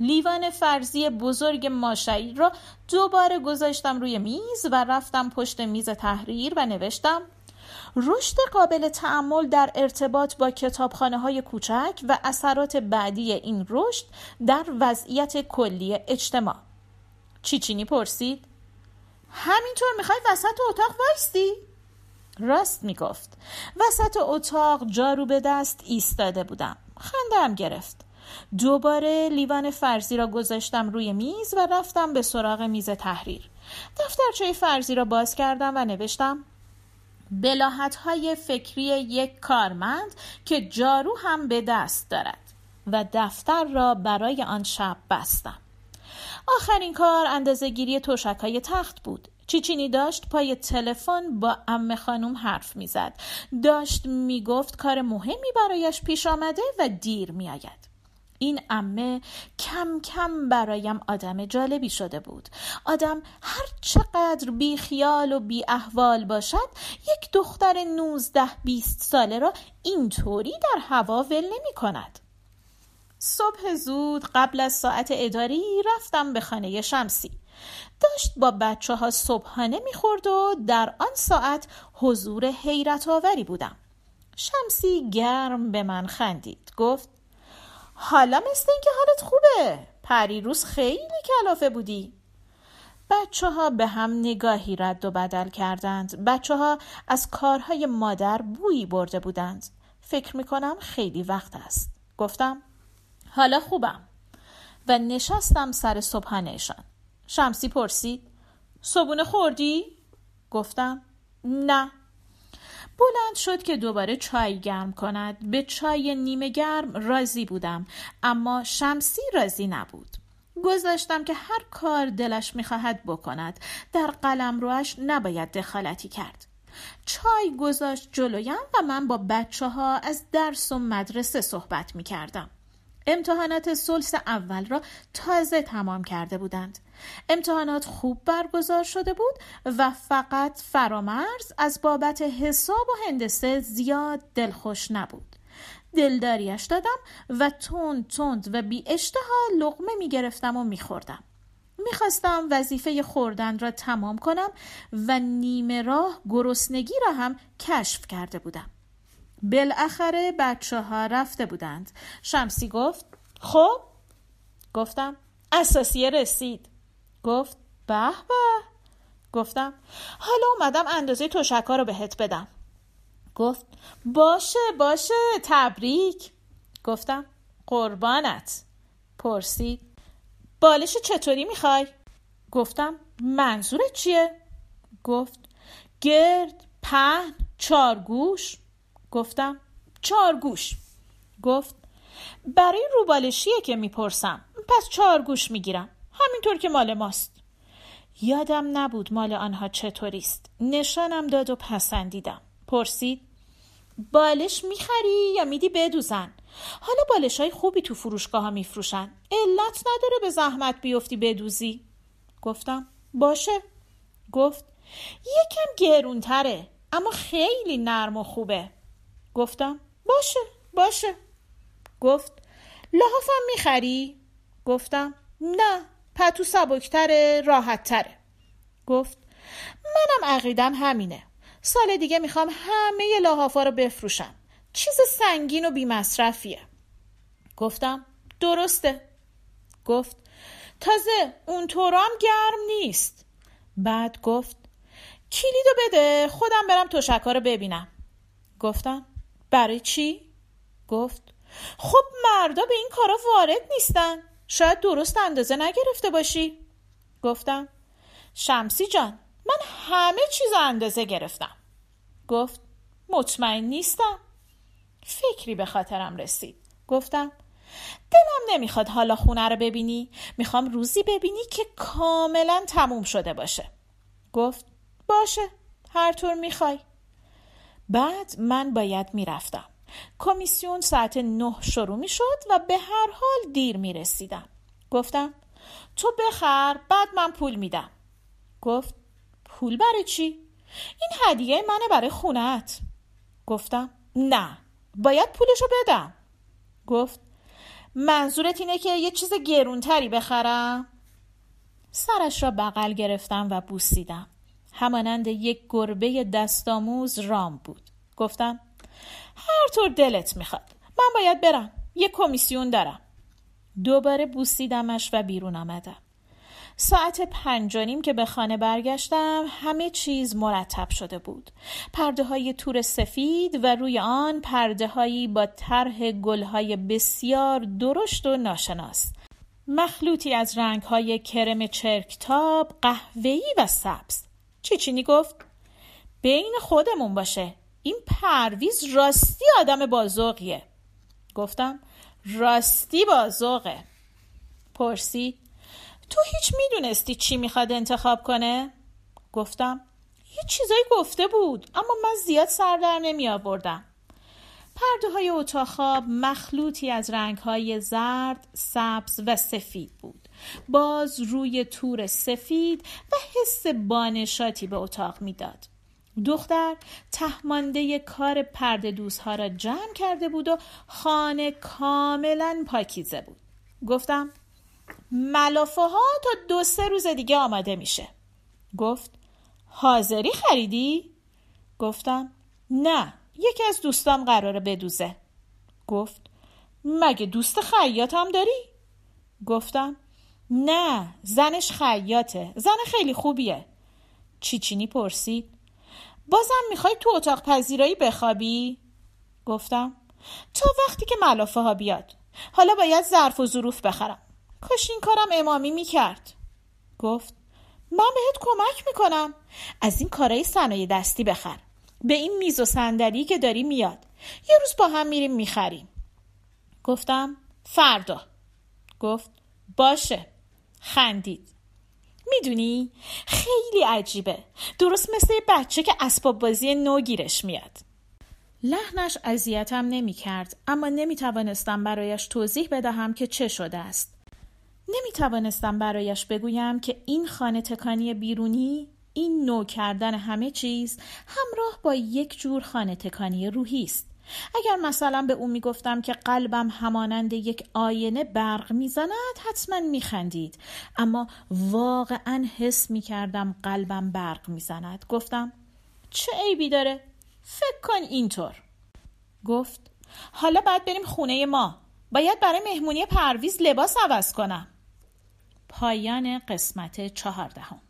لیوان 0.00 0.50
فرضی 0.50 1.10
بزرگ 1.10 1.66
ماشایی 1.66 2.34
را 2.34 2.52
دوباره 2.88 3.38
گذاشتم 3.38 4.00
روی 4.00 4.18
میز 4.18 4.66
و 4.72 4.84
رفتم 4.84 5.30
پشت 5.30 5.60
میز 5.60 5.88
تحریر 5.88 6.52
و 6.56 6.66
نوشتم 6.66 7.22
رشد 7.96 8.36
قابل 8.52 8.88
تعمل 8.88 9.48
در 9.48 9.70
ارتباط 9.74 10.36
با 10.36 10.50
کتابخانه 10.50 11.18
های 11.18 11.42
کوچک 11.42 12.00
و 12.08 12.18
اثرات 12.24 12.76
بعدی 12.76 13.32
این 13.32 13.66
رشد 13.70 14.04
در 14.46 14.64
وضعیت 14.80 15.48
کلی 15.48 15.98
اجتماع. 16.08 16.56
چیچینی 17.46 17.84
پرسید 17.84 18.44
همینطور 19.30 19.88
می‌خوای 19.96 20.18
وسط 20.32 20.60
اتاق 20.70 20.96
وایستی؟ 21.00 21.52
راست 22.38 22.84
می‌گفت. 22.84 23.38
وسط 23.76 24.16
اتاق 24.20 24.86
جارو 24.86 25.26
به 25.26 25.40
دست 25.44 25.80
ایستاده 25.84 26.44
بودم. 26.44 26.76
خندم 27.00 27.54
گرفت. 27.54 28.00
دوباره 28.58 29.28
لیوان 29.28 29.70
فرزی 29.70 30.16
را 30.16 30.26
گذاشتم 30.26 30.90
روی 30.90 31.12
میز 31.12 31.54
و 31.56 31.66
رفتم 31.70 32.12
به 32.12 32.22
سراغ 32.22 32.62
میز 32.62 32.90
تحریر. 32.90 33.50
دفترچه 34.00 34.52
فرزی 34.52 34.94
را 34.94 35.04
باز 35.04 35.34
کردم 35.34 35.72
و 35.76 35.84
نوشتم 35.84 36.44
بلاحت 37.30 37.96
های 37.96 38.34
فکری 38.34 38.82
یک 38.82 39.40
کارمند 39.40 40.14
که 40.44 40.68
جارو 40.68 41.16
هم 41.18 41.48
به 41.48 41.60
دست 41.60 42.10
دارد 42.10 42.52
و 42.86 43.04
دفتر 43.12 43.64
را 43.64 43.94
برای 43.94 44.42
آن 44.42 44.62
شب 44.62 44.96
بستم. 45.10 45.58
آخرین 46.48 46.92
کار 46.92 47.26
اندازه 47.26 47.68
گیری 47.68 48.00
توشک 48.00 48.36
های 48.40 48.60
تخت 48.60 49.02
بود. 49.02 49.28
چیچینی 49.46 49.88
داشت 49.88 50.28
پای 50.28 50.54
تلفن 50.54 51.40
با 51.40 51.58
ام 51.68 51.94
خانم 51.94 52.36
حرف 52.36 52.76
می‌زد. 52.76 53.12
داشت 53.62 54.06
می‌گفت 54.06 54.76
کار 54.76 55.02
مهمی 55.02 55.52
برایش 55.56 56.02
پیش 56.02 56.26
آمده 56.26 56.62
و 56.78 56.88
دیر 56.88 57.32
میآید. 57.32 57.86
این 58.38 58.60
امه 58.70 59.20
کم 59.58 60.00
کم 60.00 60.48
برایم 60.48 61.00
آدم 61.08 61.46
جالبی 61.46 61.90
شده 61.90 62.20
بود. 62.20 62.48
آدم 62.84 63.22
هر 63.42 63.66
چقدر 63.80 64.50
بی 64.50 64.76
خیال 64.76 65.32
و 65.32 65.40
بی 65.40 65.64
احوال 65.68 66.24
باشد 66.24 66.68
یک 67.00 67.32
دختر 67.32 67.84
نوزده 67.84 68.48
بیست 68.64 69.02
ساله 69.02 69.38
را 69.38 69.52
اینطوری 69.82 70.52
در 70.52 70.80
هوا 70.80 71.22
ول 71.22 71.44
نمی 71.44 71.74
کند 71.76 72.18
صبح 73.26 73.74
زود 73.74 74.24
قبل 74.34 74.60
از 74.60 74.72
ساعت 74.72 75.08
اداری 75.10 75.62
رفتم 75.86 76.32
به 76.32 76.40
خانه 76.40 76.80
شمسی. 76.80 77.30
داشت 78.00 78.32
با 78.36 78.50
بچه 78.50 78.94
ها 78.94 79.10
صبحانه 79.10 79.80
می‌خورد 79.84 80.26
و 80.26 80.54
در 80.66 80.94
آن 80.98 81.14
ساعت 81.14 81.66
حضور 81.92 82.46
حیرت 82.46 83.08
آوری 83.08 83.44
بودم. 83.44 83.76
شمسی 84.36 85.10
گرم 85.10 85.72
به 85.72 85.82
من 85.82 86.06
خندید. 86.06 86.72
گفت 86.76 87.08
حالا 87.94 88.42
مثل 88.50 88.72
اینکه 88.72 88.90
حالت 88.98 89.20
خوبه. 89.20 89.86
پریروز 90.02 90.64
خیلی 90.64 91.22
کلافه 91.24 91.70
بودی. 91.70 92.12
بچه 93.10 93.50
ها 93.50 93.70
به 93.70 93.86
هم 93.86 94.10
نگاهی 94.20 94.76
رد 94.76 95.04
و 95.04 95.10
بدل 95.10 95.48
کردند. 95.48 96.24
بچه 96.24 96.56
ها 96.56 96.78
از 97.08 97.30
کارهای 97.30 97.86
مادر 97.86 98.42
بویی 98.42 98.86
برده 98.86 99.20
بودند. 99.20 99.66
فکر 100.00 100.36
می‌کنم 100.36 100.76
خیلی 100.80 101.22
وقت 101.22 101.56
است. 101.56 101.90
گفتم 102.18 102.62
حالا 103.36 103.60
خوبم. 103.60 104.08
و 104.88 104.98
نشستم 104.98 105.72
سر 105.72 106.00
صبحانهشان. 106.00 106.84
شمسی 107.26 107.68
پرسید 107.68 108.22
صبونه 108.80 109.24
خوردی؟ 109.24 109.84
گفتم 110.50 111.02
نه. 111.44 111.90
بلند 112.98 113.36
شد 113.36 113.62
که 113.62 113.76
دوباره 113.76 114.16
چای 114.16 114.60
گرم 114.60 114.92
کند. 114.92 115.50
به 115.50 115.62
چای 115.62 116.14
نیمه 116.14 116.48
گرم 116.48 116.92
راضی 116.92 117.44
بودم 117.44 117.86
اما 118.22 118.64
شمسی 118.64 119.22
راضی 119.34 119.66
نبود. 119.66 120.16
گذاشتم 120.64 121.24
که 121.24 121.34
هر 121.34 121.64
کار 121.70 122.06
دلش 122.10 122.56
می‌خواهد 122.56 123.02
بکند. 123.06 123.60
در 123.92 124.06
قلم 124.06 124.60
روش 124.60 124.96
نباید 124.98 125.52
دخالتی 125.52 126.08
کرد. 126.08 126.46
چای 127.06 127.56
گذاشت 127.58 128.08
جلویم 128.12 128.56
و 128.74 128.82
من 128.82 129.08
با 129.08 129.16
بچه 129.28 129.68
ها 129.68 129.96
از 129.96 130.24
درس 130.32 130.72
و 130.72 130.78
مدرسه 130.78 131.40
صحبت 131.40 131.96
می 131.96 132.02
کردم. 132.02 132.50
امتحانات 133.06 133.74
سلس 133.74 134.14
اول 134.14 134.66
را 134.66 134.80
تازه 135.14 135.62
تمام 135.62 136.04
کرده 136.04 136.38
بودند. 136.38 136.78
امتحانات 137.28 137.84
خوب 137.84 138.24
برگزار 138.24 138.82
شده 138.84 139.12
بود 139.12 139.34
و 139.64 139.90
فقط 139.90 140.60
فرامرز 140.60 141.52
از 141.58 141.80
بابت 141.82 142.22
حساب 142.22 142.86
و 142.88 143.08
هندسه 143.08 143.60
زیاد 143.60 144.22
دلخوش 144.34 144.90
نبود. 144.90 145.36
دلداریش 145.94 146.64
دادم 146.64 146.98
و 147.28 147.50
تند 147.50 148.06
تند 148.08 148.54
و 148.54 148.62
بی 148.62 148.84
اشتها 148.86 149.48
لغمه 149.58 149.94
می 149.98 150.08
گرفتم 150.08 150.56
و 150.56 150.64
می 150.64 150.78
خوردم. 150.78 151.24
می‌خواستم 151.78 152.48
وظیفه 152.50 153.02
خوردن 153.02 153.58
را 153.58 153.70
تمام 153.70 154.18
کنم 154.18 154.48
و 154.92 155.18
نیمه 155.18 155.82
راه 155.82 156.20
گرسنگی 156.28 156.94
را 157.06 157.12
هم 157.12 157.36
کشف 157.60 158.06
کرده 158.06 158.38
بودم. 158.38 158.70
بالاخره 159.42 160.32
بچه 160.38 160.80
ها 160.80 161.06
رفته 161.06 161.46
بودند. 161.46 161.90
شمسی 162.22 162.68
گفت 162.68 163.04
خب؟ 163.40 163.80
گفتم 164.74 165.16
اساسیه 165.52 166.10
رسید. 166.10 166.68
گفت 167.22 167.56
به 167.86 168.10
به. 168.28 168.62
گفتم 169.32 169.74
حالا 170.18 170.46
اومدم 170.58 170.84
اندازه 170.96 171.28
تشکا 171.28 171.76
رو 171.76 171.84
بهت 171.84 172.16
بدم. 172.16 172.48
گفت 173.34 173.66
باشه 174.04 174.58
باشه 174.78 175.14
تبریک. 175.42 176.32
گفتم 176.84 177.24
قربانت. 177.66 178.62
پرسید 179.18 179.80
بالش 180.60 180.96
چطوری 181.04 181.44
می‌خوای؟ 181.44 181.86
گفتم 182.50 182.94
منظورت 183.20 183.92
چیه؟ 183.92 184.40
گفت 185.04 185.40
گرد 186.00 186.66
پهن 186.82 187.34
چارگوش. 187.58 188.56
گفتم 189.16 189.60
چارگوش 190.00 190.74
گفت 191.42 191.74
برای 192.46 192.88
روبالشیه 192.94 193.60
که 193.64 193.76
می‌پرسم. 193.76 194.44
پس 194.68 194.88
چارگوش 194.88 195.50
می‌گیرم. 195.50 195.88
همینطور 196.12 196.56
که 196.56 196.68
مال 196.68 196.94
ماست. 196.94 197.32
یادم 198.22 198.78
نبود 198.78 199.12
مال 199.12 199.32
آنها 199.32 199.68
چطوریست. 199.68 200.46
نشانم 200.60 201.26
داد 201.26 201.50
و 201.50 201.56
پسندیدم. 201.56 202.40
پرسید 202.68 203.20
بالش 204.12 204.64
می‌خری 204.64 205.34
یا 205.36 205.44
میدی 205.44 205.68
بدوزن؟ 205.68 206.34
حالا 206.80 207.02
بالش 207.08 207.40
های 207.40 207.50
خوبی 207.50 207.82
تو 207.82 207.94
فروشگاه 207.94 208.42
ها 208.42 208.50
میفروشن. 208.50 209.12
علت 209.30 209.84
نداره 209.86 210.18
به 210.22 210.30
زحمت 210.30 210.80
بیفتی 210.80 211.16
بدوزی. 211.16 211.84
گفتم 212.42 212.88
باشه. 213.14 213.62
گفت 214.32 214.64
یکم 215.20 215.86
گرونتره 215.86 216.68
اما 216.92 217.10
خیلی 217.10 217.78
نرم 217.78 218.16
و 218.16 218.22
خوبه. 218.22 218.75
گفتم 219.36 219.80
باشه 220.04 220.40
باشه. 220.74 221.14
گفت 222.00 222.32
لحافم 222.92 223.42
می‌خری؟ 223.52 224.20
گفتم 224.64 225.14
نه 225.40 225.84
پتو 226.14 226.44
سبکتره 226.44 227.42
راحتتره. 227.46 228.18
گفت 228.86 229.18
منم 229.84 230.30
عقیدم 230.30 230.74
همینه. 230.74 231.22
سال 231.62 231.96
دیگه 231.96 232.18
می‌خوام 232.18 232.48
همه 232.52 233.18
لحافا 233.22 233.62
رو 233.62 233.70
بفروشم. 233.70 234.34
چیز 234.72 234.94
سنگین 235.18 235.64
و 235.64 235.70
بیمصرفیه. 235.70 236.60
گفتم 237.56 238.06
درسته. 238.40 239.08
گفت 239.84 240.16
تازه 240.80 241.34
اون 241.46 241.66
هم 241.76 242.10
گرم 242.20 242.60
نیست. 242.66 243.24
بعد 243.76 244.20
گفت 244.20 244.56
کلیدو 245.32 245.70
بده 245.86 246.28
خودم 246.28 246.66
برم 246.68 246.88
تشکا 246.88 247.32
رو 247.32 247.40
ببینم. 247.40 247.88
گفتم 248.60 249.06
برای 249.50 249.80
چی؟ 249.80 250.32
گفت. 250.88 251.22
خب 251.78 252.04
مردا 252.24 252.62
به 252.64 252.74
این 252.74 252.88
کارا 252.92 253.16
وارد 253.34 253.72
نیستن. 253.72 254.22
شاید 254.48 254.80
درست 254.80 255.16
اندازه 255.16 255.56
نگرفته 255.56 256.10
باشی. 256.10 256.66
گفتم. 257.22 257.68
شمسی 258.34 258.86
جان 258.86 259.18
من 259.46 259.56
همه 259.88 260.20
چیز 260.32 260.52
اندازه 260.58 261.04
گرفتم. 261.04 261.56
گفت. 262.28 262.60
مطمئن 263.08 263.64
نیستم. 263.64 264.20
فکری 265.06 265.54
به 265.54 265.64
خاطرم 265.64 266.16
رسید. 266.16 266.56
گفتم. 266.88 267.32
دلم 268.10 268.54
نمی‌خواد 268.54 268.88
حالا 268.88 269.16
خونه 269.16 269.48
رو 269.48 269.56
ببینی. 269.56 270.10
می‌خوام 270.38 270.70
روزی 270.70 271.02
ببینی 271.02 271.44
که 271.50 271.64
کاملا 271.76 272.64
تموم 272.68 273.02
شده 273.02 273.32
باشه. 273.32 273.70
گفت. 274.32 274.66
باشه. 275.06 275.48
هر 275.90 276.12
طور 276.12 276.34
می‌خوای. 276.34 276.78
بعد 277.88 278.34
من 278.38 278.74
باید 278.74 279.14
می‌رفتم. 279.14 279.64
کمیسیون 280.18 280.80
ساعت 280.80 281.16
نه 281.16 281.54
شروع 281.60 281.96
می 281.96 282.08
شد 282.08 282.38
و 282.50 282.58
به 282.68 282.78
هر 282.78 283.08
حال 283.12 283.52
دیر 283.52 283.76
می 283.76 283.92
رسیدم 283.92 284.48
گفتم 284.90 285.34
تو 285.96 286.12
بخر 286.18 286.80
بعد 286.88 287.08
من 287.16 287.30
پول 287.30 287.54
میدم. 287.54 287.90
گفت 288.60 288.94
پول 289.44 289.76
برای 289.76 290.04
چی؟ 290.04 290.22
این 291.00 291.10
هدیه 291.26 291.64
منه 291.68 291.88
برای 291.90 292.10
خونت 292.10 292.78
گفتم 293.46 293.90
نه 294.16 294.58
باید 294.94 295.32
پولشو 295.32 295.66
بدم. 295.82 296.14
گفت 296.86 297.20
منظورت 297.94 298.60
اینه 298.60 298.78
که 298.78 298.96
یه 298.96 299.10
چیز 299.10 299.34
گرونتری 299.46 300.08
بخرم؟ 300.08 300.86
سرش 301.92 302.42
را 302.42 302.50
بغل 302.50 302.92
گرفتم 302.92 303.48
و 303.50 303.60
بوسیدم. 303.60 304.26
همانند 304.78 305.26
یک 305.26 305.60
گربه 305.68 306.24
دستاموز 306.24 307.18
رام 307.18 307.60
بود. 307.64 307.82
گفتم 308.16 308.60
هر 309.36 309.68
طور 309.74 309.88
دلت 309.88 310.36
می‌خواد. 310.36 310.70
من 310.98 311.04
باید 311.14 311.40
برم. 311.40 311.70
یه 311.94 312.08
کمیسیون 312.12 312.70
دارم. 312.70 313.00
دوباره 313.84 314.26
بوسیدمش 314.26 315.10
و 315.12 315.22
بیرون 315.22 315.56
آمدم. 315.56 315.96
ساعت 316.76 317.20
پنجانیم 317.20 318.02
که 318.02 318.12
به 318.12 318.24
خانه 318.24 318.56
برگشتم 318.56 319.44
همه 319.48 319.90
چیز 319.90 320.36
مرتب 320.36 320.90
شده 320.90 321.18
بود. 321.18 321.50
پرده 321.92 322.24
های 322.24 322.52
تور 322.52 322.82
سفید 322.82 323.64
و 323.64 323.76
روی 323.76 323.98
آن 323.98 324.40
پرده 324.40 324.86
هایی 324.86 325.28
با 325.28 325.46
طرح 325.46 326.10
گل 326.12 326.42
های 326.42 326.76
بسیار 326.76 327.58
درشت 327.58 328.26
و 328.26 328.36
ناشناس. 328.36 329.12
مخلوطی 329.68 330.34
از 330.34 330.58
رنگ 330.58 330.82
های 330.82 331.18
کرم 331.18 331.66
چرکتاب 331.66 332.72
قهوه‌ای 332.82 333.54
و 333.58 333.66
سبز. 333.66 334.25
چیچینی 334.66 335.02
گفت؟ 335.02 335.34
بین 336.22 336.54
خودمون 336.60 337.14
باشه. 337.14 337.54
این 337.82 337.96
پرویز 338.06 338.84
راستی 338.84 339.44
آدم 339.58 339.86
بازوقیه 339.86 340.62
گفتم 341.34 341.80
راستی 342.38 343.04
بازوقه 343.04 343.84
پرسی 344.74 345.38
تو 346.10 346.20
هیچ 346.22 346.54
می‌دونستی 346.56 347.14
چی 347.14 347.36
می‌خواد 347.36 347.72
انتخاب 347.72 348.22
کنه؟ 348.22 348.72
گفتم 349.32 349.80
یه 350.36 350.42
چیزایی 350.48 350.84
گفته 350.90 351.26
بود 351.26 351.66
اما 351.74 351.94
من 352.02 352.14
زیاد 352.26 352.48
سردر 352.48 352.98
نمی 352.98 353.28
آوردم 353.28 353.84
پرده 354.76 355.12
های 355.12 355.28
اتاق 355.28 355.68
خواب 355.68 356.04
مخلوطی 356.08 356.90
از 356.90 357.10
رنگ 357.10 357.38
های 357.38 357.80
زرد، 357.80 358.46
سبز 358.52 359.20
و 359.26 359.36
سفید 359.36 359.92
بود. 359.98 360.28
باز 360.68 361.20
روی 361.20 361.64
تور 361.64 362.06
سفید 362.06 362.84
و 363.12 363.16
حس 363.34 363.66
بانشاتی 363.66 364.66
به 364.66 364.76
اتاق 364.76 365.22
می‌داد. 365.22 365.58
دختر 366.24 366.76
تهمانده 367.12 367.98
کار 367.98 368.42
پرده 368.42 368.90
دوزها 368.90 369.34
را 369.34 369.48
جمع 369.48 369.92
کرده 369.94 370.28
بود 370.28 370.48
و 370.48 370.58
خانه 370.86 371.50
کاملا 371.50 372.64
پاکیزه 372.66 373.20
بود. 373.20 373.36
گفتم 373.86 374.30
ملافه 375.10 375.82
ها 375.82 376.04
تا 376.22 376.30
دو 376.48 376.64
سه 376.64 376.88
روز 376.88 377.06
دیگه 377.06 377.36
آماده 377.36 377.76
میشه. 377.76 378.08
گفت 378.76 379.10
حاضری 379.66 380.30
خریدی؟ 380.32 381.10
گفتم 381.78 382.32
نه 382.70 383.14
یکی 383.38 383.62
از 383.68 383.80
دوستام 383.80 384.24
قراره 384.24 384.60
بدوزه. 384.60 385.16
گفت 385.86 386.20
مگه 386.84 387.26
دوست 387.26 387.60
خیاط 387.60 388.14
هم 388.14 388.30
داری؟ 388.30 388.64
گفتم 389.46 389.96
نه 390.50 391.14
زنش 391.22 391.72
خیاطه 391.72 392.52
زن 392.56 392.76
خیلی 392.86 393.14
خوبیه. 393.14 393.66
چیچینی 394.40 394.86
پرسید 394.86 395.50
بازم 396.28 396.64
می‌خوای 396.70 396.96
تو 397.00 397.10
اتاق 397.14 397.42
پذیرایی 397.42 397.94
بخوابی؟ 397.94 398.78
گفتم 399.46 399.96
تا 400.54 400.70
وقتی 400.88 401.06
که 401.06 401.14
ملافه 401.20 401.60
ها 401.60 401.74
بیاد. 401.74 402.12
حالا 402.52 402.74
باید 402.74 403.04
ظرف 403.04 403.40
و 403.40 403.46
ظروف 403.46 403.80
بخرم. 403.80 404.18
کاش 404.60 404.90
این 404.90 405.00
کارم 405.00 405.28
امامی 405.32 405.70
می‌کرد. 405.70 406.32
گفت 406.98 407.34
من 407.90 408.10
بهت 408.14 408.38
کمک 408.40 408.86
می‌کنم. 408.86 409.34
از 409.80 410.00
این 410.00 410.08
کارهای 410.08 410.44
صنایع 410.44 410.86
دستی 410.86 411.24
بخر. 411.24 411.58
به 412.04 412.14
این 412.14 412.38
میز 412.38 412.60
و 412.60 412.64
صندلی 412.64 413.24
که 413.24 413.38
داری 413.38 413.62
میاد. 413.62 413.98
یه 414.48 414.58
روز 414.60 414.74
با 414.78 414.88
هم 414.88 415.06
میریم 415.06 415.34
می‌خریم. 415.34 415.88
گفتم 416.84 417.36
فردا. 417.64 418.20
گفت 419.00 419.30
باشه. 419.76 420.26
خندید. 420.80 421.48
می‌دونی؟ 422.30 422.90
خیلی 423.26 423.84
عجیبه. 423.86 424.38
درست 424.78 425.10
مثل 425.14 425.34
بچه 425.48 425.82
که 425.82 425.92
اسباب 426.00 426.38
بازی 426.38 426.74
نو 426.74 427.00
گیرش 427.00 427.44
میاد. 427.44 427.78
لحنش 428.62 429.18
اذیتم 429.24 429.88
نمی‌کرد 429.88 430.56
اما 430.66 430.88
نمی‌توانستم 430.88 431.84
برایش 431.84 432.26
توضیح 432.26 432.68
بدهم 432.70 433.14
که 433.14 433.26
چه 433.26 433.48
شده 433.48 433.78
است. 433.78 434.14
نمی 434.88 435.12
توانستم 435.12 435.78
برایش 435.78 436.26
بگویم 436.26 436.80
که 436.80 437.02
این 437.06 437.26
خانه 437.26 437.62
تکانی 437.62 438.14
بیرونی 438.14 438.88
این 439.16 439.44
نو 439.44 439.64
کردن 439.64 440.14
همه 440.14 440.50
چیز 440.50 440.98
همراه 441.26 441.78
با 441.82 441.94
یک 441.94 442.38
جور 442.38 442.62
خانه 442.62 442.96
تکانی 442.96 443.50
روحی 443.50 443.84
است. 443.84 444.10
اگر 444.54 444.76
مثلا 444.76 445.22
به 445.22 445.32
او 445.32 445.48
می‌گفتم 445.48 446.00
که 446.00 446.12
قلبم 446.12 446.68
همانند 446.68 447.32
یک 447.32 447.68
آینه 447.74 448.24
برق 448.24 448.72
می‌زند 448.72 449.08
حتما 449.48 449.80
میخندید. 449.80 450.58
اما 450.96 451.26
واقعا 451.50 452.46
حس 452.56 452.90
می‌کردم 452.90 453.56
قلبم 453.62 454.12
برق 454.12 454.48
می‌زند. 454.48 455.04
گفتم 455.08 455.52
چه 456.10 456.32
عیبی 456.44 456.68
داره؟ 456.68 457.00
فکر 457.42 457.80
کن 457.82 458.02
اینطور. 458.10 458.62
گفت 459.44 459.80
حالا 460.32 460.60
باید 460.60 460.84
بریم 460.84 461.04
خونه 461.04 461.46
ما. 461.46 461.78
باید 462.12 462.40
برای 462.40 462.60
مهمونی 462.64 463.06
پرویز 463.06 463.56
لباس 463.60 463.96
عوض 464.04 464.32
کنم. 464.32 464.66
پایان 465.68 466.38
قسمت 466.38 467.14
چهاردهم 467.14 467.80